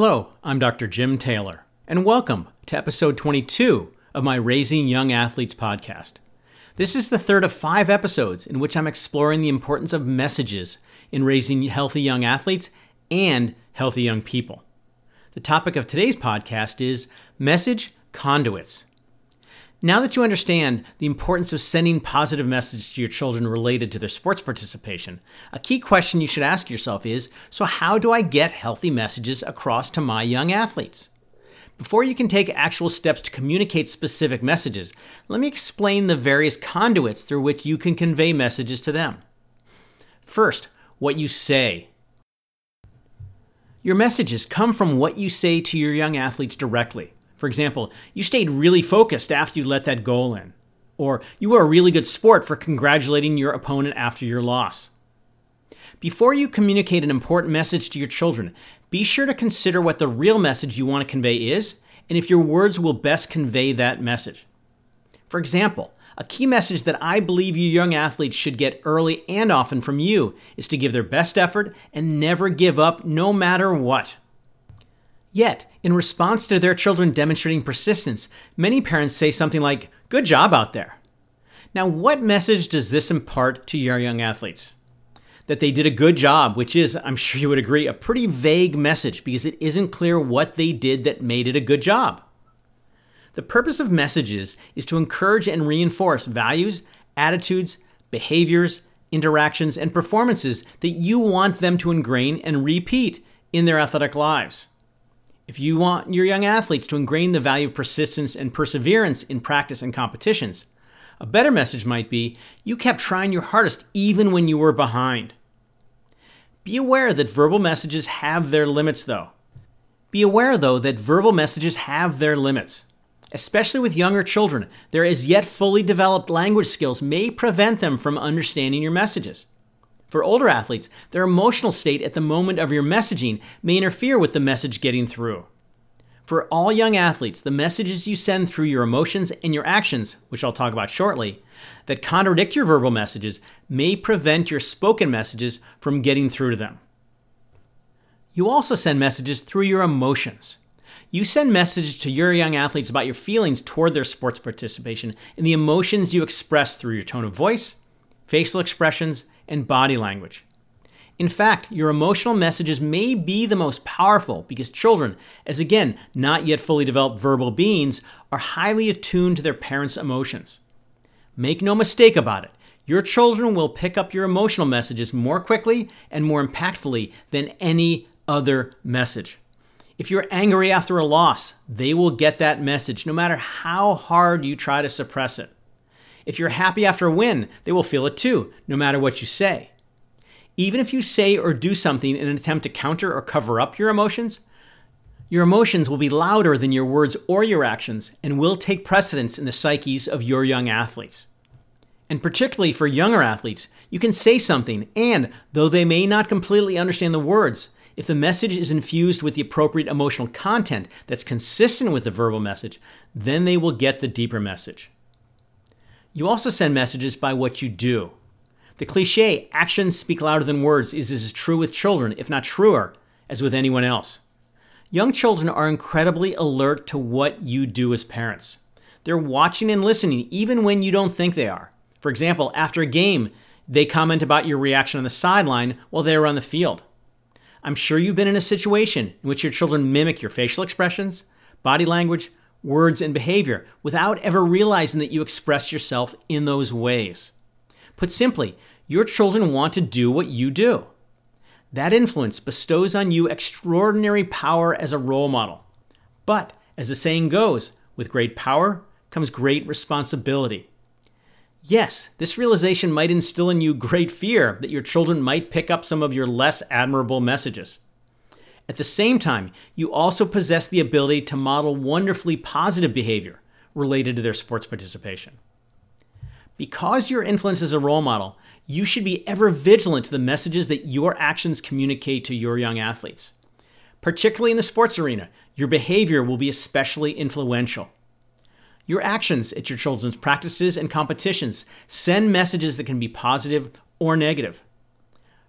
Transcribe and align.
Hello, 0.00 0.28
I'm 0.44 0.60
Dr. 0.60 0.86
Jim 0.86 1.18
Taylor, 1.18 1.64
and 1.88 2.04
welcome 2.04 2.46
to 2.66 2.76
episode 2.76 3.16
22 3.16 3.92
of 4.14 4.22
my 4.22 4.36
Raising 4.36 4.86
Young 4.86 5.10
Athletes 5.10 5.56
podcast. 5.56 6.18
This 6.76 6.94
is 6.94 7.08
the 7.08 7.18
third 7.18 7.42
of 7.42 7.52
five 7.52 7.90
episodes 7.90 8.46
in 8.46 8.60
which 8.60 8.76
I'm 8.76 8.86
exploring 8.86 9.40
the 9.40 9.48
importance 9.48 9.92
of 9.92 10.06
messages 10.06 10.78
in 11.10 11.24
raising 11.24 11.62
healthy 11.62 12.00
young 12.00 12.24
athletes 12.24 12.70
and 13.10 13.56
healthy 13.72 14.02
young 14.02 14.22
people. 14.22 14.62
The 15.32 15.40
topic 15.40 15.74
of 15.74 15.88
today's 15.88 16.14
podcast 16.14 16.80
is 16.80 17.08
message 17.36 17.92
conduits. 18.12 18.84
Now 19.80 20.00
that 20.00 20.16
you 20.16 20.24
understand 20.24 20.84
the 20.98 21.06
importance 21.06 21.52
of 21.52 21.60
sending 21.60 22.00
positive 22.00 22.46
messages 22.46 22.92
to 22.92 23.00
your 23.00 23.08
children 23.08 23.46
related 23.46 23.92
to 23.92 24.00
their 24.00 24.08
sports 24.08 24.42
participation, 24.42 25.20
a 25.52 25.60
key 25.60 25.78
question 25.78 26.20
you 26.20 26.26
should 26.26 26.42
ask 26.42 26.68
yourself 26.68 27.06
is 27.06 27.30
so, 27.48 27.64
how 27.64 27.96
do 27.96 28.10
I 28.10 28.22
get 28.22 28.50
healthy 28.50 28.90
messages 28.90 29.44
across 29.44 29.88
to 29.90 30.00
my 30.00 30.24
young 30.24 30.50
athletes? 30.50 31.10
Before 31.76 32.02
you 32.02 32.16
can 32.16 32.26
take 32.26 32.50
actual 32.56 32.88
steps 32.88 33.20
to 33.20 33.30
communicate 33.30 33.88
specific 33.88 34.42
messages, 34.42 34.92
let 35.28 35.38
me 35.38 35.46
explain 35.46 36.08
the 36.08 36.16
various 36.16 36.56
conduits 36.56 37.22
through 37.22 37.42
which 37.42 37.64
you 37.64 37.78
can 37.78 37.94
convey 37.94 38.32
messages 38.32 38.80
to 38.80 38.90
them. 38.90 39.18
First, 40.26 40.66
what 40.98 41.16
you 41.16 41.28
say. 41.28 41.86
Your 43.82 43.94
messages 43.94 44.44
come 44.44 44.72
from 44.72 44.98
what 44.98 45.18
you 45.18 45.30
say 45.30 45.60
to 45.60 45.78
your 45.78 45.94
young 45.94 46.16
athletes 46.16 46.56
directly. 46.56 47.12
For 47.38 47.46
example, 47.46 47.92
you 48.12 48.22
stayed 48.22 48.50
really 48.50 48.82
focused 48.82 49.32
after 49.32 49.58
you 49.58 49.64
let 49.64 49.84
that 49.84 50.04
goal 50.04 50.34
in. 50.34 50.52
Or 50.98 51.22
you 51.38 51.50
were 51.50 51.62
a 51.62 51.66
really 51.66 51.92
good 51.92 52.04
sport 52.04 52.46
for 52.46 52.56
congratulating 52.56 53.38
your 53.38 53.52
opponent 53.52 53.96
after 53.96 54.24
your 54.24 54.42
loss. 54.42 54.90
Before 56.00 56.34
you 56.34 56.48
communicate 56.48 57.04
an 57.04 57.10
important 57.10 57.52
message 57.52 57.90
to 57.90 57.98
your 57.98 58.08
children, 58.08 58.54
be 58.90 59.04
sure 59.04 59.24
to 59.24 59.34
consider 59.34 59.80
what 59.80 59.98
the 59.98 60.08
real 60.08 60.38
message 60.38 60.76
you 60.76 60.84
want 60.84 61.06
to 61.06 61.10
convey 61.10 61.36
is 61.36 61.76
and 62.08 62.18
if 62.18 62.28
your 62.28 62.40
words 62.40 62.80
will 62.80 62.92
best 62.92 63.30
convey 63.30 63.72
that 63.72 64.02
message. 64.02 64.46
For 65.28 65.38
example, 65.38 65.92
a 66.16 66.24
key 66.24 66.46
message 66.46 66.82
that 66.82 67.00
I 67.00 67.20
believe 67.20 67.56
you 67.56 67.68
young 67.68 67.94
athletes 67.94 68.34
should 68.34 68.58
get 68.58 68.80
early 68.84 69.22
and 69.28 69.52
often 69.52 69.80
from 69.80 70.00
you 70.00 70.34
is 70.56 70.66
to 70.68 70.76
give 70.76 70.92
their 70.92 71.04
best 71.04 71.38
effort 71.38 71.76
and 71.92 72.18
never 72.18 72.48
give 72.48 72.80
up 72.80 73.04
no 73.04 73.32
matter 73.32 73.72
what. 73.72 74.16
Yet, 75.38 75.70
in 75.84 75.92
response 75.92 76.48
to 76.48 76.58
their 76.58 76.74
children 76.74 77.12
demonstrating 77.12 77.62
persistence, 77.62 78.28
many 78.56 78.80
parents 78.80 79.14
say 79.14 79.30
something 79.30 79.60
like, 79.60 79.88
Good 80.08 80.24
job 80.24 80.52
out 80.52 80.72
there. 80.72 80.96
Now, 81.72 81.86
what 81.86 82.20
message 82.20 82.66
does 82.66 82.90
this 82.90 83.08
impart 83.08 83.64
to 83.68 83.78
your 83.78 84.00
young 84.00 84.20
athletes? 84.20 84.74
That 85.46 85.60
they 85.60 85.70
did 85.70 85.86
a 85.86 85.90
good 85.90 86.16
job, 86.16 86.56
which 86.56 86.74
is, 86.74 86.98
I'm 87.04 87.14
sure 87.14 87.40
you 87.40 87.48
would 87.50 87.58
agree, 87.58 87.86
a 87.86 87.94
pretty 87.94 88.26
vague 88.26 88.76
message 88.76 89.22
because 89.22 89.44
it 89.44 89.56
isn't 89.60 89.92
clear 89.92 90.18
what 90.18 90.56
they 90.56 90.72
did 90.72 91.04
that 91.04 91.22
made 91.22 91.46
it 91.46 91.54
a 91.54 91.60
good 91.60 91.82
job. 91.82 92.20
The 93.34 93.42
purpose 93.42 93.78
of 93.78 93.92
messages 93.92 94.56
is 94.74 94.86
to 94.86 94.96
encourage 94.96 95.46
and 95.46 95.68
reinforce 95.68 96.26
values, 96.26 96.82
attitudes, 97.16 97.78
behaviors, 98.10 98.82
interactions, 99.12 99.78
and 99.78 99.94
performances 99.94 100.64
that 100.80 100.88
you 100.88 101.20
want 101.20 101.58
them 101.58 101.78
to 101.78 101.92
ingrain 101.92 102.40
and 102.40 102.64
repeat 102.64 103.24
in 103.52 103.66
their 103.66 103.78
athletic 103.78 104.16
lives. 104.16 104.66
If 105.48 105.58
you 105.58 105.78
want 105.78 106.12
your 106.12 106.26
young 106.26 106.44
athletes 106.44 106.86
to 106.88 106.96
ingrain 106.96 107.32
the 107.32 107.40
value 107.40 107.68
of 107.68 107.74
persistence 107.74 108.36
and 108.36 108.52
perseverance 108.52 109.22
in 109.22 109.40
practice 109.40 109.80
and 109.80 109.94
competitions, 109.94 110.66
a 111.20 111.26
better 111.26 111.50
message 111.50 111.86
might 111.86 112.10
be 112.10 112.36
you 112.64 112.76
kept 112.76 113.00
trying 113.00 113.32
your 113.32 113.40
hardest 113.40 113.84
even 113.94 114.30
when 114.30 114.46
you 114.46 114.58
were 114.58 114.72
behind. 114.72 115.32
Be 116.64 116.76
aware 116.76 117.14
that 117.14 117.30
verbal 117.30 117.58
messages 117.58 118.04
have 118.06 118.50
their 118.50 118.66
limits, 118.66 119.04
though. 119.04 119.30
Be 120.10 120.20
aware, 120.20 120.58
though, 120.58 120.78
that 120.80 121.00
verbal 121.00 121.32
messages 121.32 121.76
have 121.76 122.18
their 122.18 122.36
limits. 122.36 122.84
Especially 123.32 123.80
with 123.80 123.96
younger 123.96 124.22
children, 124.22 124.68
their 124.90 125.04
as 125.04 125.26
yet 125.26 125.46
fully 125.46 125.82
developed 125.82 126.28
language 126.28 126.66
skills 126.66 127.00
may 127.00 127.30
prevent 127.30 127.80
them 127.80 127.96
from 127.96 128.18
understanding 128.18 128.82
your 128.82 128.92
messages. 128.92 129.46
For 130.08 130.24
older 130.24 130.48
athletes, 130.48 130.88
their 131.10 131.22
emotional 131.22 131.72
state 131.72 132.02
at 132.02 132.14
the 132.14 132.20
moment 132.20 132.58
of 132.58 132.72
your 132.72 132.82
messaging 132.82 133.40
may 133.62 133.76
interfere 133.76 134.18
with 134.18 134.32
the 134.32 134.40
message 134.40 134.80
getting 134.80 135.06
through. 135.06 135.46
For 136.24 136.46
all 136.48 136.70
young 136.70 136.96
athletes, 136.96 137.40
the 137.40 137.50
messages 137.50 138.06
you 138.06 138.16
send 138.16 138.48
through 138.48 138.66
your 138.66 138.82
emotions 138.82 139.30
and 139.42 139.54
your 139.54 139.66
actions, 139.66 140.16
which 140.28 140.44
I'll 140.44 140.52
talk 140.52 140.72
about 140.72 140.90
shortly, 140.90 141.42
that 141.86 142.02
contradict 142.02 142.54
your 142.54 142.66
verbal 142.66 142.90
messages 142.90 143.40
may 143.68 143.96
prevent 143.96 144.50
your 144.50 144.60
spoken 144.60 145.10
messages 145.10 145.60
from 145.80 146.02
getting 146.02 146.28
through 146.28 146.50
to 146.50 146.56
them. 146.56 146.80
You 148.34 148.48
also 148.48 148.74
send 148.74 148.98
messages 148.98 149.40
through 149.40 149.62
your 149.62 149.82
emotions. 149.82 150.58
You 151.10 151.24
send 151.24 151.52
messages 151.52 151.96
to 151.98 152.10
your 152.10 152.32
young 152.32 152.54
athletes 152.54 152.90
about 152.90 153.06
your 153.06 153.14
feelings 153.14 153.62
toward 153.62 153.94
their 153.94 154.04
sports 154.04 154.38
participation 154.38 155.14
and 155.36 155.46
the 155.46 155.54
emotions 155.54 156.12
you 156.12 156.22
express 156.22 156.76
through 156.76 156.94
your 156.94 157.02
tone 157.02 157.24
of 157.24 157.32
voice, 157.32 157.76
facial 158.26 158.60
expressions, 158.60 159.24
and 159.48 159.66
body 159.66 159.96
language. 159.96 160.44
In 161.18 161.28
fact, 161.28 161.72
your 161.72 161.88
emotional 161.88 162.34
messages 162.34 162.80
may 162.80 163.14
be 163.14 163.44
the 163.44 163.56
most 163.56 163.84
powerful 163.84 164.44
because 164.46 164.70
children, 164.70 165.16
as 165.46 165.58
again, 165.58 165.98
not 166.14 166.46
yet 166.46 166.60
fully 166.60 166.84
developed 166.84 167.20
verbal 167.20 167.50
beings, 167.50 168.00
are 168.30 168.38
highly 168.38 168.88
attuned 168.88 169.36
to 169.36 169.42
their 169.42 169.54
parents' 169.54 169.96
emotions. 169.96 170.60
Make 171.36 171.60
no 171.60 171.74
mistake 171.74 172.14
about 172.14 172.44
it, 172.44 172.50
your 172.88 173.02
children 173.02 173.54
will 173.54 173.68
pick 173.68 173.98
up 173.98 174.14
your 174.14 174.24
emotional 174.24 174.66
messages 174.66 175.12
more 175.12 175.40
quickly 175.40 175.90
and 176.10 176.24
more 176.24 176.46
impactfully 176.46 177.12
than 177.32 177.48
any 177.60 178.08
other 178.26 178.72
message. 178.82 179.38
If 179.98 180.10
you're 180.10 180.26
angry 180.30 180.72
after 180.72 180.96
a 180.96 181.04
loss, 181.04 181.56
they 181.68 181.92
will 181.92 182.12
get 182.12 182.38
that 182.38 182.62
message 182.62 183.04
no 183.04 183.12
matter 183.12 183.36
how 183.36 183.94
hard 183.94 184.46
you 184.46 184.56
try 184.56 184.80
to 184.80 184.88
suppress 184.88 185.38
it. 185.38 185.50
If 186.28 186.38
you're 186.38 186.50
happy 186.50 186.84
after 186.84 187.06
a 187.06 187.10
win, 187.10 187.48
they 187.64 187.72
will 187.72 187.82
feel 187.82 188.04
it 188.04 188.18
too, 188.18 188.52
no 188.68 188.76
matter 188.76 188.98
what 188.98 189.22
you 189.22 189.26
say. 189.26 189.70
Even 190.58 190.78
if 190.78 190.92
you 190.92 191.00
say 191.00 191.38
or 191.38 191.54
do 191.54 191.74
something 191.74 192.14
in 192.14 192.28
an 192.28 192.36
attempt 192.36 192.64
to 192.64 192.68
counter 192.68 193.14
or 193.14 193.22
cover 193.22 193.58
up 193.58 193.78
your 193.78 193.88
emotions, 193.88 194.40
your 195.30 195.42
emotions 195.42 195.88
will 195.88 195.96
be 195.96 196.10
louder 196.10 196.58
than 196.58 196.70
your 196.70 196.84
words 196.84 197.16
or 197.28 197.42
your 197.42 197.64
actions 197.64 198.12
and 198.22 198.38
will 198.38 198.56
take 198.56 198.84
precedence 198.84 199.38
in 199.38 199.46
the 199.46 199.52
psyches 199.52 200.06
of 200.06 200.22
your 200.22 200.44
young 200.44 200.68
athletes. 200.68 201.28
And 202.10 202.22
particularly 202.22 202.72
for 202.74 202.86
younger 202.86 203.22
athletes, 203.22 203.68
you 203.88 203.98
can 203.98 204.12
say 204.12 204.38
something, 204.38 204.86
and 204.94 205.30
though 205.54 205.70
they 205.70 205.86
may 205.86 206.04
not 206.06 206.28
completely 206.28 206.76
understand 206.76 207.14
the 207.14 207.18
words, 207.18 207.70
if 207.96 208.06
the 208.06 208.14
message 208.14 208.54
is 208.54 208.70
infused 208.70 209.22
with 209.22 209.34
the 209.34 209.40
appropriate 209.40 209.88
emotional 209.88 210.28
content 210.28 210.88
that's 211.06 211.24
consistent 211.24 211.90
with 211.90 212.04
the 212.04 212.10
verbal 212.10 212.38
message, 212.38 212.78
then 213.14 213.46
they 213.46 213.56
will 213.56 213.72
get 213.72 214.00
the 214.00 214.08
deeper 214.08 214.38
message. 214.38 214.90
You 216.12 216.28
also 216.28 216.50
send 216.50 216.74
messages 216.74 217.16
by 217.16 217.32
what 217.32 217.62
you 217.62 217.68
do. 217.68 218.10
The 218.78 218.86
cliche, 218.86 219.48
actions 219.52 219.98
speak 219.98 220.20
louder 220.20 220.44
than 220.44 220.62
words, 220.62 220.94
is 220.94 221.10
as 221.10 221.32
true 221.32 221.56
with 221.56 221.72
children, 221.72 222.14
if 222.16 222.30
not 222.30 222.44
truer, 222.44 222.94
as 223.28 223.42
with 223.42 223.54
anyone 223.54 223.84
else. 223.84 224.20
Young 224.90 225.12
children 225.12 225.48
are 225.48 225.68
incredibly 225.68 226.34
alert 226.34 226.86
to 226.86 226.98
what 226.98 227.42
you 227.42 227.66
do 227.66 227.92
as 227.92 228.04
parents. 228.04 228.58
They're 229.04 229.18
watching 229.18 229.70
and 229.70 229.84
listening 229.84 230.28
even 230.30 230.64
when 230.64 230.82
you 230.82 230.90
don't 230.90 231.12
think 231.12 231.34
they 231.34 231.48
are. 231.48 231.70
For 232.00 232.10
example, 232.10 232.52
after 232.54 232.80
a 232.80 232.86
game, 232.86 233.30
they 233.68 233.84
comment 233.84 234.22
about 234.22 234.46
your 234.46 234.58
reaction 234.58 234.98
on 234.98 235.04
the 235.04 235.10
sideline 235.10 235.78
while 235.90 236.02
they 236.02 236.16
are 236.16 236.26
on 236.26 236.36
the 236.36 236.40
field. 236.40 236.82
I'm 237.62 237.74
sure 237.74 237.98
you've 237.98 238.16
been 238.16 238.28
in 238.28 238.36
a 238.36 238.40
situation 238.40 239.08
in 239.22 239.28
which 239.28 239.42
your 239.42 239.52
children 239.52 239.92
mimic 239.92 240.22
your 240.22 240.30
facial 240.30 240.62
expressions, 240.62 241.24
body 241.62 241.84
language, 241.84 242.30
words, 242.62 243.00
and 243.00 243.14
behavior 243.14 243.66
without 243.82 244.18
ever 244.20 244.44
realizing 244.44 244.98
that 245.00 245.12
you 245.12 245.22
express 245.22 245.72
yourself 245.72 246.14
in 246.28 246.44
those 246.44 246.72
ways. 246.72 247.32
Put 247.96 248.10
simply, 248.10 248.56
your 248.86 249.04
children 249.04 249.52
want 249.52 249.72
to 249.74 249.80
do 249.80 250.10
what 250.10 250.28
you 250.28 250.50
do. 250.50 250.86
That 251.72 251.92
influence 251.92 252.40
bestows 252.40 252.94
on 252.94 253.10
you 253.10 253.26
extraordinary 253.26 254.24
power 254.24 254.74
as 254.74 254.92
a 254.92 254.98
role 254.98 255.28
model. 255.28 255.64
But, 256.24 256.52
as 256.76 256.88
the 256.88 256.94
saying 256.94 257.28
goes, 257.28 257.72
with 257.96 258.10
great 258.10 258.36
power 258.36 258.82
comes 259.10 259.30
great 259.30 259.66
responsibility. 259.66 260.70
Yes, 261.62 262.10
this 262.18 262.38
realization 262.38 262.92
might 262.92 263.10
instill 263.10 263.50
in 263.50 263.60
you 263.60 263.74
great 263.74 264.10
fear 264.10 264.58
that 264.60 264.70
your 264.70 264.80
children 264.80 265.20
might 265.20 265.50
pick 265.50 265.70
up 265.70 265.84
some 265.84 266.02
of 266.02 266.14
your 266.14 266.26
less 266.26 266.62
admirable 266.70 267.20
messages. 267.20 267.80
At 268.68 268.76
the 268.76 268.84
same 268.84 269.18
time, 269.18 269.52
you 269.74 269.92
also 269.92 270.26
possess 270.26 270.68
the 270.68 270.80
ability 270.80 271.22
to 271.22 271.36
model 271.36 271.74
wonderfully 271.74 272.36
positive 272.36 272.92
behavior 272.92 273.40
related 273.74 274.16
to 274.16 274.22
their 274.22 274.34
sports 274.34 274.66
participation. 274.66 275.38
Because 276.58 277.08
your 277.08 277.22
influence 277.22 277.62
is 277.62 277.72
a 277.72 277.78
role 277.78 278.02
model, 278.02 278.36
you 278.66 278.84
should 278.84 279.04
be 279.04 279.26
ever 279.26 279.48
vigilant 279.48 280.04
to 280.06 280.10
the 280.10 280.18
messages 280.18 280.68
that 280.68 280.86
your 280.86 281.16
actions 281.18 281.62
communicate 281.62 282.26
to 282.26 282.34
your 282.34 282.58
young 282.58 282.78
athletes. 282.78 283.32
Particularly 284.02 284.50
in 284.50 284.58
the 284.58 284.62
sports 284.62 284.98
arena, 284.98 285.30
your 285.54 285.68
behavior 285.68 286.22
will 286.22 286.36
be 286.36 286.50
especially 286.50 287.12
influential. 287.12 287.88
Your 288.86 289.02
actions 289.02 289.52
at 289.54 289.70
your 289.70 289.78
children's 289.78 290.16
practices 290.16 290.76
and 290.76 290.90
competitions 290.90 291.64
send 291.86 292.32
messages 292.32 292.76
that 292.76 292.84
can 292.84 292.98
be 292.98 293.08
positive 293.08 293.70
or 293.98 294.16
negative. 294.16 294.62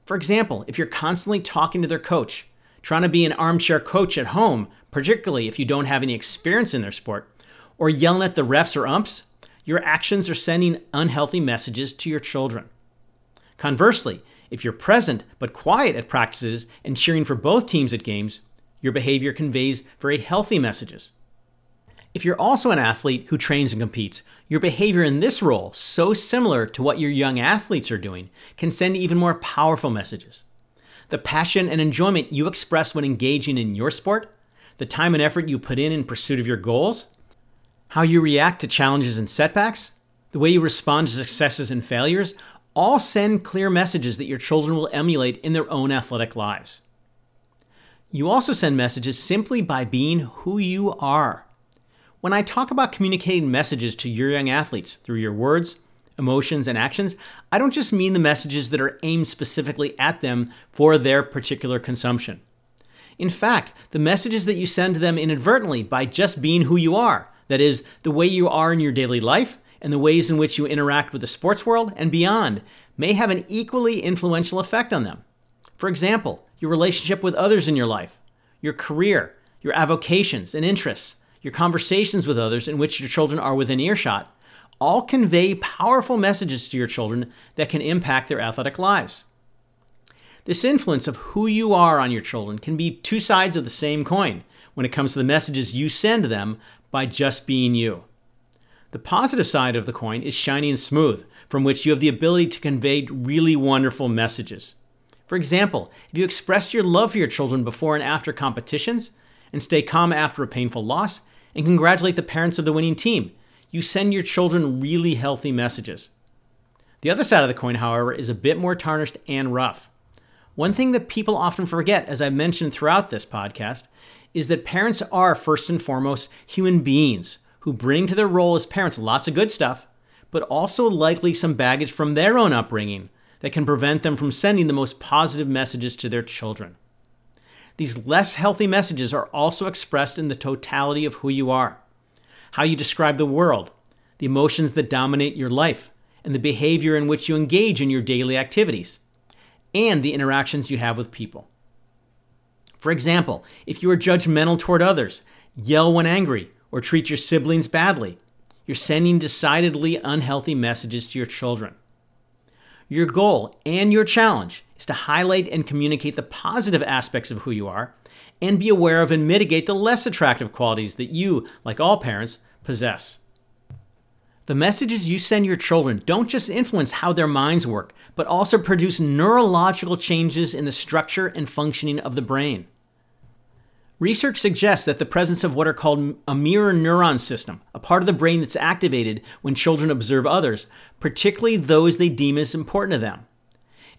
For 0.06 0.15
example, 0.15 0.63
if 0.68 0.77
you're 0.77 0.88
constantly 0.88 1.39
talking 1.39 1.81
to 1.81 1.88
their 1.88 2.00
coach, 2.00 2.49
trying 2.81 3.01
to 3.01 3.09
be 3.09 3.25
an 3.25 3.33
armchair 3.33 3.79
coach 3.79 4.17
at 4.17 4.27
home, 4.27 4.67
particularly 4.91 5.47
if 5.47 5.59
you 5.59 5.65
don't 5.65 5.85
have 5.85 6.03
any 6.03 6.13
experience 6.13 6.73
in 6.73 6.81
their 6.81 6.91
sport, 6.91 7.29
or 7.77 7.89
yelling 7.89 8.23
at 8.23 8.35
the 8.35 8.45
refs 8.45 8.75
or 8.75 8.87
umps, 8.87 9.23
your 9.63 9.83
actions 9.83 10.29
are 10.29 10.35
sending 10.35 10.81
unhealthy 10.93 11.39
messages 11.39 11.93
to 11.93 12.09
your 12.09 12.19
children. 12.19 12.69
Conversely, 13.57 14.21
if 14.49 14.63
you're 14.63 14.73
present 14.73 15.23
but 15.37 15.53
quiet 15.53 15.95
at 15.95 16.09
practices 16.09 16.65
and 16.83 16.97
cheering 16.97 17.25
for 17.25 17.35
both 17.35 17.67
teams 17.67 17.93
at 17.93 18.03
games, 18.03 18.39
your 18.81 18.93
behavior 18.93 19.33
conveys 19.33 19.83
very 19.99 20.17
healthy 20.17 20.57
messages. 20.57 21.11
If 22.13 22.25
you're 22.25 22.39
also 22.39 22.71
an 22.71 22.79
athlete 22.79 23.27
who 23.29 23.37
trains 23.37 23.71
and 23.71 23.81
competes, 23.81 24.23
your 24.47 24.59
behavior 24.59 25.03
in 25.03 25.19
this 25.19 25.43
role, 25.43 25.71
so 25.73 26.13
similar 26.13 26.65
to 26.65 26.81
what 26.81 26.99
your 26.99 27.11
young 27.11 27.39
athletes 27.39 27.91
are 27.91 27.99
doing, 27.99 28.31
can 28.57 28.71
send 28.71 28.97
even 28.97 29.17
more 29.17 29.35
powerful 29.35 29.91
messages. 29.91 30.45
The 31.09 31.17
passion 31.17 31.67
and 31.67 31.81
enjoyment 31.81 32.31
you 32.31 32.47
express 32.47 32.95
when 32.95 33.03
engaging 33.03 33.57
in 33.57 33.75
your 33.75 33.91
sport, 33.91 34.35
the 34.77 34.85
time 34.85 35.13
and 35.13 35.21
effort 35.21 35.50
you 35.50 35.59
put 35.59 35.79
in 35.79 35.91
in 35.91 36.03
pursuit 36.03 36.39
of 36.39 36.47
your 36.47 36.57
goals, 36.57 37.07
how 37.89 38.03
you 38.03 38.21
react 38.21 38.61
to 38.61 38.67
challenges 38.67 39.17
and 39.17 39.29
setbacks, 39.29 39.94
the 40.31 40.39
way 40.39 40.50
you 40.50 40.61
respond 40.61 41.07
to 41.07 41.13
successes 41.13 41.71
and 41.71 41.83
failures, 41.83 42.35
all 42.75 43.00
send 43.00 43.44
clear 43.44 43.69
messages 43.69 44.17
that 44.17 44.25
your 44.25 44.38
children 44.38 44.77
will 44.77 44.89
emulate 44.94 45.38
in 45.38 45.53
their 45.53 45.69
own 45.71 45.91
athletic 45.91 46.35
lives. 46.35 46.83
You 48.12 48.29
also 48.29 48.53
send 48.53 48.77
messages 48.77 49.17
simply 49.17 49.62
by 49.62 49.85
being 49.85 50.19
who 50.19 50.59
you 50.59 50.94
are. 50.94 51.45
When 52.21 52.33
I 52.33 52.41
talk 52.41 52.69
about 52.69 52.91
communicating 52.91 53.50
messages 53.50 53.95
to 53.97 54.09
your 54.09 54.29
young 54.29 54.50
athletes 54.50 54.95
through 54.95 55.19
your 55.19 55.33
words, 55.33 55.77
emotions, 56.19 56.68
and 56.68 56.77
actions, 56.77 57.16
I 57.51 57.57
don't 57.57 57.74
just 57.74 57.92
mean 57.92 58.13
the 58.13 58.19
messages 58.19 58.69
that 58.69 58.81
are 58.81 59.00
aimed 59.01 59.27
specifically 59.27 59.98
at 59.98 60.21
them 60.21 60.54
for 60.71 61.00
their 61.00 61.24
particular 61.24 61.80
consumption. 61.80 62.42
In 63.18 63.30
fact, 63.30 63.74
the 63.89 64.00
messages 64.00 64.45
that 64.45 64.56
you 64.56 64.68
send 64.68 64.94
to 64.94 65.00
them 65.00 65.18
inadvertently 65.18 65.81
by 65.81 66.06
just 66.06 66.42
being 66.42 66.63
who 66.63 66.75
you 66.75 66.95
are, 66.95 67.30
that 67.48 67.60
is, 67.60 67.83
the 68.04 68.12
way 68.12 68.27
you 68.27 68.48
are 68.48 68.71
in 68.71 68.80
your 68.80 68.92
daily 68.92 69.19
life 69.19 69.57
and 69.81 69.92
the 69.92 69.98
ways 69.98 70.30
in 70.30 70.38
which 70.38 70.57
you 70.57 70.68
interact 70.68 71.12
with 71.12 71.21
the 71.21 71.27
sports 71.27 71.66
world 71.66 71.92
and 71.95 72.12
beyond, 72.12 72.62
may 72.98 73.13
have 73.13 73.31
an 73.31 73.45
equally 73.48 74.01
influential 74.01 74.60
effect 74.60 74.94
on 74.94 75.04
them. 75.04 75.24
For 75.77 75.89
example, 75.89 76.45
your 76.60 76.69
relationship 76.69 77.24
with 77.24 77.33
others 77.36 77.68
in 77.68 77.75
your 77.75 77.88
life, 77.88 78.19
your 78.62 78.74
career, 78.74 79.36
your 79.62 79.74
avocations 79.74 80.54
and 80.54 80.65
interests, 80.65 81.15
your 81.42 81.54
conversations 81.54 82.27
with 82.27 82.38
others 82.38 82.68
in 82.68 82.77
which 82.77 83.00
your 83.00 83.07
children 83.10 83.39
are 83.39 83.56
within 83.56 83.80
earshot, 83.80 84.36
all 84.79 85.01
convey 85.01 85.55
powerful 85.55 86.17
messages 86.17 86.67
to 86.69 86.77
your 86.77 86.87
children 86.87 87.31
that 87.55 87.69
can 87.69 87.81
impact 87.81 88.29
their 88.29 88.39
athletic 88.41 88.79
lives. 88.79 89.25
This 90.45 90.63
influence 90.63 91.07
of 91.07 91.17
who 91.17 91.47
you 91.47 91.73
are 91.73 91.99
on 91.99 92.11
your 92.11 92.21
children 92.21 92.59
can 92.59 92.77
be 92.77 92.95
two 92.95 93.19
sides 93.19 93.55
of 93.55 93.65
the 93.65 93.69
same 93.69 94.03
coin 94.03 94.43
when 94.73 94.85
it 94.85 94.91
comes 94.91 95.13
to 95.13 95.19
the 95.19 95.25
messages 95.25 95.75
you 95.75 95.89
send 95.89 96.25
them 96.25 96.57
by 96.91 97.05
just 97.05 97.45
being 97.45 97.75
you. 97.75 98.05
The 98.91 98.99
positive 98.99 99.45
side 99.45 99.75
of 99.75 99.85
the 99.85 99.93
coin 99.93 100.23
is 100.23 100.33
shiny 100.33 100.69
and 100.69 100.79
smooth, 100.79 101.23
from 101.47 101.63
which 101.63 101.85
you 101.85 101.91
have 101.91 101.99
the 101.99 102.07
ability 102.07 102.47
to 102.47 102.59
convey 102.59 103.05
really 103.11 103.55
wonderful 103.55 104.07
messages. 104.07 104.75
For 105.27 105.35
example, 105.35 105.91
if 106.11 106.17
you 106.17 106.23
express 106.23 106.73
your 106.73 106.83
love 106.83 107.11
for 107.11 107.19
your 107.19 107.27
children 107.27 107.63
before 107.63 107.95
and 107.95 108.03
after 108.03 108.33
competitions, 108.33 109.11
and 109.53 109.61
stay 109.61 109.81
calm 109.83 110.11
after 110.11 110.41
a 110.41 110.47
painful 110.47 110.83
loss, 110.83 111.21
and 111.53 111.65
congratulate 111.65 112.15
the 112.15 112.23
parents 112.23 112.57
of 112.57 112.65
the 112.65 112.73
winning 112.73 112.95
team. 112.95 113.31
You 113.71 113.81
send 113.81 114.13
your 114.13 114.24
children 114.24 114.80
really 114.80 115.16
healthy 115.16 115.51
messages. 115.51 116.10
The 117.01 117.10
other 117.10 117.24
side 117.24 117.44
of 117.44 117.48
the 117.48 117.54
coin, 117.54 117.75
however, 117.75 118.12
is 118.12 118.30
a 118.30 118.36
bit 118.36 118.57
more 118.57 118.75
tarnished 118.75 119.18
and 119.27 119.54
rough. 119.54 119.89
One 120.56 120.74
thing 120.74 120.92
that 120.92 121.07
people 121.07 121.38
often 121.38 121.66
forget, 121.66 122.07
as 122.07 122.21
I 122.21 122.30
mentioned 122.30 122.74
throughout 122.74 123.10
this 123.10 123.25
podcast, 123.25 123.88
is 124.33 124.48
that 124.48 124.66
parents 124.66 125.01
are 125.12 125.36
first 125.36 125.69
and 125.69 125.81
foremost 125.81 126.30
human 126.45 126.80
beings 126.80 127.39
who 127.62 127.71
bring 127.71 128.07
to 128.07 128.16
their 128.16 128.27
role 128.27 128.56
as 128.56 128.66
parents 128.66 128.98
lots 128.98 129.27
of 129.27 129.36
good 129.36 129.51
stuff, 129.51 129.88
but 130.31 130.44
also 130.44 130.89
likely 130.89 131.33
some 131.33 131.54
baggage 131.54 131.92
from 131.92 132.13
their 132.13 132.38
own 132.38 132.54
upbringing 132.54 133.10
that 133.42 133.51
can 133.51 133.65
prevent 133.65 134.01
them 134.01 134.18
from 134.18 134.31
sending 134.31 134.68
the 134.68 134.74
most 134.74 135.00
positive 135.00 135.48
messages 135.48 135.95
to 135.95 136.10
their 136.10 136.24
children. 136.24 136.75
These 137.77 138.06
less 138.06 138.36
healthy 138.36 138.68
messages 138.68 139.13
are 139.13 139.27
also 139.27 139.68
expressed 139.68 140.19
in 140.19 140.27
the 140.27 140.36
totality 140.36 141.06
of 141.06 141.15
who 141.15 141.30
you 141.30 141.50
are, 141.50 141.80
how 142.51 142.63
you 142.63 142.75
describe 142.75 143.18
the 143.18 143.25
world, 143.25 143.72
the 144.18 144.25
emotions 144.25 144.74
that 144.74 144.90
dominate 144.90 145.36
your 145.36 145.50
life, 145.50 145.92
and 146.24 146.36
the 146.36 146.40
behavior 146.40 146.96
in 146.96 147.07
which 147.07 147.30
you 147.30 147.36
engage 147.36 147.81
in 147.81 147.90
your 147.90 148.01
daily 148.01 148.38
activities, 148.38 149.00
and 149.74 150.04
the 150.04 150.13
interactions 150.13 150.69
you 150.69 150.78
have 150.78 150.98
with 150.98 151.12
people. 151.12 151.48
For 152.80 152.92
example, 152.92 153.44
if 153.66 153.84
you 153.84 153.92
are 153.92 153.98
judgmental 153.98 154.57
toward 154.57 154.81
others, 154.81 155.22
yell 155.56 155.94
when 155.94 156.06
angry, 156.06 156.51
or 156.72 156.81
treat 156.81 157.10
your 157.10 157.18
siblings 157.18 157.68
badly, 157.68 158.18
you're 158.66 158.75
sending 158.75 159.19
decidedly 159.19 159.98
unhealthy 159.98 160.56
messages 160.56 161.07
to 161.07 161.19
your 161.19 161.25
children. 161.25 161.75
Your 162.88 163.06
goal 163.06 163.54
and 163.66 163.92
your 163.92 164.06
challenge 164.06 164.63
is 164.78 164.86
to 164.88 164.94
highlight 164.94 165.48
and 165.50 165.66
communicate 165.66 166.16
the 166.16 166.24
positive 166.24 166.84
aspects 166.84 167.31
of 167.31 167.40
who 167.40 167.51
you 167.51 167.68
are 167.68 167.94
and 168.41 168.59
be 168.59 168.69
aware 168.69 169.01
of 169.01 169.12
and 169.12 169.27
mitigate 169.27 169.65
the 169.65 169.75
less 169.75 170.06
attractive 170.06 170.51
qualities 170.51 170.95
that 170.95 171.12
you, 171.12 171.47
like 171.63 171.80
all 171.80 171.97
parents, 171.97 172.39
possess. 172.63 173.19
The 174.45 174.56
messages 174.56 175.07
you 175.07 175.19
send 175.19 175.45
your 175.45 175.57
children 175.57 176.01
don't 176.06 176.27
just 176.27 176.50
influence 176.50 176.91
how 176.91 177.13
their 177.13 177.27
minds 177.27 177.68
work, 177.68 177.94
but 178.15 178.25
also 178.25 178.57
produce 178.57 179.00
neurological 179.00 179.95
changes 179.95 180.56
in 180.56 180.65
the 180.65 180.71
structure 180.71 181.27
and 181.27 181.47
functioning 181.47 182.00
of 182.00 182.15
the 182.15 182.21
brain. 182.24 182.65
Research 184.00 184.38
suggests 184.38 184.86
that 184.86 184.97
the 184.97 185.06
presence 185.06 185.44
of 185.44 185.53
what 185.53 185.68
are 185.68 185.74
called 185.74 186.15
a 186.27 186.33
mirror 186.33 186.74
neuron 186.74 187.19
system, 187.19 187.62
a 187.75 187.80
part 187.80 188.01
of 188.01 188.07
the 188.07 188.13
brain 188.13 188.39
that's 188.39 188.56
activated 188.56 189.21
when 189.41 189.53
children 189.53 189.91
observe 189.91 190.25
others, 190.25 190.68
particularly 191.00 191.57
those 191.57 191.97
they 191.97 192.09
deem 192.09 192.38
as 192.38 192.56
important 192.56 192.94
to 192.94 192.97
them. 192.97 193.27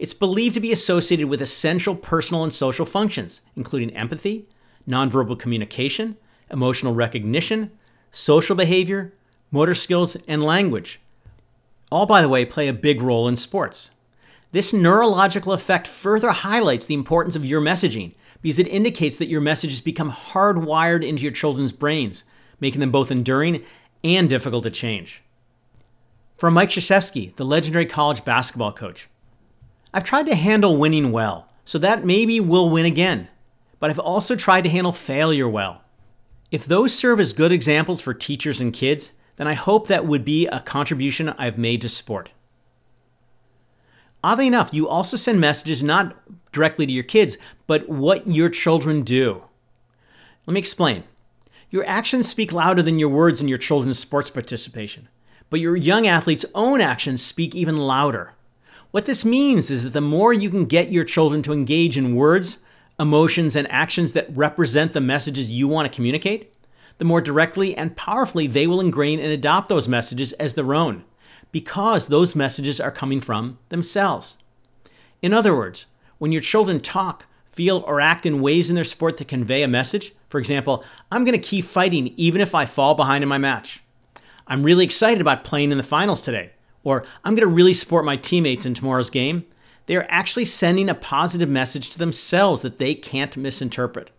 It's 0.00 0.14
believed 0.14 0.54
to 0.54 0.60
be 0.60 0.72
associated 0.72 1.28
with 1.28 1.42
essential 1.42 1.94
personal 1.94 2.42
and 2.42 2.54
social 2.54 2.86
functions, 2.86 3.42
including 3.54 3.94
empathy, 3.94 4.46
nonverbal 4.88 5.38
communication, 5.38 6.16
emotional 6.50 6.94
recognition, 6.94 7.70
social 8.10 8.56
behavior, 8.56 9.12
motor 9.50 9.74
skills, 9.74 10.16
and 10.26 10.42
language. 10.42 11.00
All, 11.92 12.06
by 12.06 12.22
the 12.22 12.30
way, 12.30 12.46
play 12.46 12.66
a 12.66 12.72
big 12.72 13.02
role 13.02 13.28
in 13.28 13.36
sports. 13.36 13.90
This 14.52 14.72
neurological 14.72 15.52
effect 15.52 15.86
further 15.86 16.30
highlights 16.30 16.86
the 16.86 16.94
importance 16.94 17.36
of 17.36 17.44
your 17.44 17.60
messaging 17.60 18.14
because 18.40 18.58
it 18.58 18.68
indicates 18.68 19.18
that 19.18 19.28
your 19.28 19.42
messages 19.42 19.82
become 19.82 20.10
hardwired 20.10 21.06
into 21.06 21.24
your 21.24 21.32
children's 21.32 21.72
brains, 21.72 22.24
making 22.58 22.80
them 22.80 22.90
both 22.90 23.10
enduring 23.10 23.62
and 24.02 24.30
difficult 24.30 24.62
to 24.62 24.70
change. 24.70 25.22
For 26.38 26.50
Mike 26.50 26.70
Krzyzewski, 26.70 27.36
the 27.36 27.44
legendary 27.44 27.84
college 27.84 28.24
basketball 28.24 28.72
coach, 28.72 29.09
I've 29.92 30.04
tried 30.04 30.26
to 30.26 30.34
handle 30.34 30.76
winning 30.76 31.12
well, 31.12 31.48
so 31.64 31.78
that 31.78 32.04
maybe 32.04 32.40
we'll 32.40 32.70
win 32.70 32.86
again. 32.86 33.28
But 33.78 33.90
I've 33.90 33.98
also 33.98 34.36
tried 34.36 34.62
to 34.62 34.70
handle 34.70 34.92
failure 34.92 35.48
well. 35.48 35.82
If 36.50 36.66
those 36.66 36.94
serve 36.94 37.20
as 37.20 37.32
good 37.32 37.52
examples 37.52 38.00
for 38.00 38.12
teachers 38.12 38.60
and 38.60 38.72
kids, 38.72 39.12
then 39.36 39.46
I 39.46 39.54
hope 39.54 39.86
that 39.86 40.06
would 40.06 40.24
be 40.24 40.46
a 40.46 40.60
contribution 40.60 41.30
I've 41.30 41.58
made 41.58 41.80
to 41.82 41.88
sport. 41.88 42.30
Oddly 44.22 44.46
enough, 44.46 44.74
you 44.74 44.86
also 44.86 45.16
send 45.16 45.40
messages 45.40 45.82
not 45.82 46.14
directly 46.52 46.86
to 46.86 46.92
your 46.92 47.04
kids, 47.04 47.38
but 47.66 47.88
what 47.88 48.26
your 48.26 48.50
children 48.50 49.02
do. 49.02 49.42
Let 50.46 50.54
me 50.54 50.60
explain. 50.60 51.04
Your 51.70 51.86
actions 51.86 52.28
speak 52.28 52.52
louder 52.52 52.82
than 52.82 52.98
your 52.98 53.08
words 53.08 53.40
in 53.40 53.48
your 53.48 53.58
children's 53.58 53.98
sports 53.98 54.28
participation, 54.28 55.08
but 55.48 55.60
your 55.60 55.76
young 55.76 56.06
athletes' 56.06 56.44
own 56.54 56.80
actions 56.80 57.22
speak 57.22 57.54
even 57.54 57.76
louder. 57.76 58.34
What 58.90 59.06
this 59.06 59.24
means 59.24 59.70
is 59.70 59.84
that 59.84 59.92
the 59.92 60.00
more 60.00 60.32
you 60.32 60.50
can 60.50 60.64
get 60.64 60.90
your 60.90 61.04
children 61.04 61.42
to 61.44 61.52
engage 61.52 61.96
in 61.96 62.16
words, 62.16 62.58
emotions, 62.98 63.54
and 63.54 63.70
actions 63.70 64.14
that 64.14 64.36
represent 64.36 64.92
the 64.92 65.00
messages 65.00 65.48
you 65.48 65.68
want 65.68 65.90
to 65.90 65.94
communicate, 65.94 66.52
the 66.98 67.04
more 67.04 67.20
directly 67.20 67.76
and 67.76 67.96
powerfully 67.96 68.48
they 68.48 68.66
will 68.66 68.80
ingrain 68.80 69.20
and 69.20 69.30
adopt 69.30 69.68
those 69.68 69.86
messages 69.86 70.32
as 70.34 70.54
their 70.54 70.74
own 70.74 71.04
because 71.52 72.08
those 72.08 72.34
messages 72.34 72.80
are 72.80 72.90
coming 72.90 73.20
from 73.20 73.58
themselves. 73.68 74.36
In 75.22 75.32
other 75.32 75.56
words, 75.56 75.86
when 76.18 76.32
your 76.32 76.42
children 76.42 76.80
talk, 76.80 77.26
feel, 77.52 77.84
or 77.86 78.00
act 78.00 78.26
in 78.26 78.40
ways 78.40 78.70
in 78.70 78.74
their 78.74 78.84
sport 78.84 79.16
to 79.18 79.24
convey 79.24 79.62
a 79.62 79.68
message, 79.68 80.12
for 80.28 80.38
example, 80.38 80.84
I'm 81.12 81.24
going 81.24 81.40
to 81.40 81.48
keep 81.48 81.64
fighting 81.64 82.12
even 82.16 82.40
if 82.40 82.56
I 82.56 82.66
fall 82.66 82.96
behind 82.96 83.22
in 83.22 83.28
my 83.28 83.38
match. 83.38 83.82
I'm 84.48 84.64
really 84.64 84.84
excited 84.84 85.20
about 85.20 85.44
playing 85.44 85.70
in 85.70 85.78
the 85.78 85.84
finals 85.84 86.20
today. 86.20 86.50
Or 86.82 87.04
I'm 87.24 87.34
going 87.34 87.48
to 87.48 87.54
really 87.54 87.74
support 87.74 88.04
my 88.04 88.16
teammates 88.16 88.64
in 88.64 88.74
tomorrow's 88.74 89.10
game. 89.10 89.44
They 89.86 89.96
are 89.96 90.06
actually 90.08 90.44
sending 90.44 90.88
a 90.88 90.94
positive 90.94 91.48
message 91.48 91.90
to 91.90 91.98
themselves 91.98 92.62
that 92.62 92.78
they 92.78 92.94
can't 92.94 93.36
misinterpret. 93.36 94.10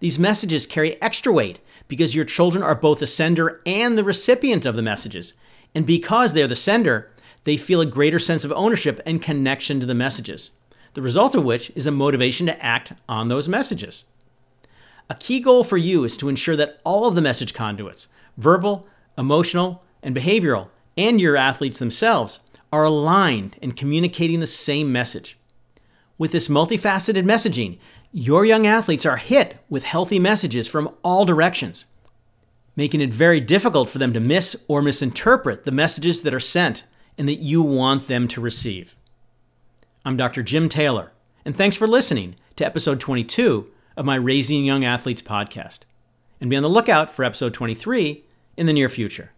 These 0.00 0.18
messages 0.18 0.66
carry 0.66 1.00
extra 1.00 1.32
weight 1.32 1.60
because 1.88 2.14
your 2.14 2.24
children 2.24 2.62
are 2.62 2.74
both 2.74 2.98
the 2.98 3.06
sender 3.06 3.60
and 3.64 3.96
the 3.96 4.04
recipient 4.04 4.66
of 4.66 4.74
the 4.74 4.82
messages, 4.82 5.34
and 5.74 5.86
because 5.86 6.32
they're 6.32 6.48
the 6.48 6.56
sender, 6.56 7.10
they 7.44 7.56
feel 7.56 7.80
a 7.80 7.86
greater 7.86 8.18
sense 8.18 8.44
of 8.44 8.52
ownership 8.52 9.00
and 9.06 9.22
connection 9.22 9.78
to 9.78 9.86
the 9.86 9.94
messages. 9.94 10.50
the 10.96 11.02
result 11.02 11.34
of 11.34 11.44
which 11.44 11.70
is 11.74 11.86
a 11.86 11.90
motivation 11.92 12.46
to 12.46 12.64
act 12.64 12.94
on 13.06 13.28
those 13.28 13.48
messages. 13.50 14.06
A 15.10 15.14
key 15.14 15.40
goal 15.40 15.62
for 15.62 15.76
you 15.76 16.04
is 16.04 16.16
to 16.16 16.30
ensure 16.30 16.56
that 16.56 16.80
all 16.84 17.04
of 17.04 17.14
the 17.14 17.20
message 17.20 17.52
conduits, 17.52 18.08
verbal, 18.38 18.88
emotional, 19.18 19.84
and 20.02 20.16
behavioral, 20.16 20.68
and 20.96 21.20
your 21.20 21.36
athletes 21.36 21.78
themselves, 21.78 22.40
are 22.72 22.84
aligned 22.84 23.56
and 23.62 23.76
communicating 23.76 24.40
the 24.40 24.46
same 24.46 24.90
message. 24.92 25.38
With 26.18 26.32
this 26.32 26.48
multifaceted 26.48 27.24
messaging, 27.24 27.78
your 28.12 28.44
young 28.44 28.66
athletes 28.66 29.04
are 29.04 29.18
hit 29.18 29.58
with 29.68 29.84
healthy 29.84 30.18
messages 30.18 30.66
from 30.66 30.94
all 31.02 31.24
directions, 31.24 31.84
making 32.74 33.00
it 33.00 33.12
very 33.12 33.40
difficult 33.40 33.90
for 33.90 33.98
them 33.98 34.12
to 34.14 34.20
miss 34.20 34.64
or 34.68 34.82
misinterpret 34.82 35.64
the 35.64 35.72
messages 35.72 36.22
that 36.22 36.34
are 36.34 36.40
sent 36.40 36.84
and 37.18 37.28
that 37.28 37.36
you 37.36 37.62
want 37.62 38.08
them 38.08 38.28
to 38.28 38.40
receive. 38.40 38.96
I'm 40.04 40.16
Dr. 40.16 40.42
Jim 40.42 40.68
Taylor, 40.68 41.12
and 41.44 41.56
thanks 41.56 41.76
for 41.76 41.86
listening 41.86 42.36
to 42.56 42.64
episode 42.64 43.00
22 43.00 43.70
of 43.96 44.06
my 44.06 44.16
Raising 44.16 44.64
Young 44.64 44.84
Athletes 44.84 45.22
podcast. 45.22 45.80
And 46.40 46.50
be 46.50 46.56
on 46.56 46.62
the 46.62 46.68
lookout 46.68 47.10
for 47.10 47.24
episode 47.24 47.54
23 47.54 48.24
in 48.56 48.66
the 48.66 48.72
near 48.72 48.88
future. 48.88 49.32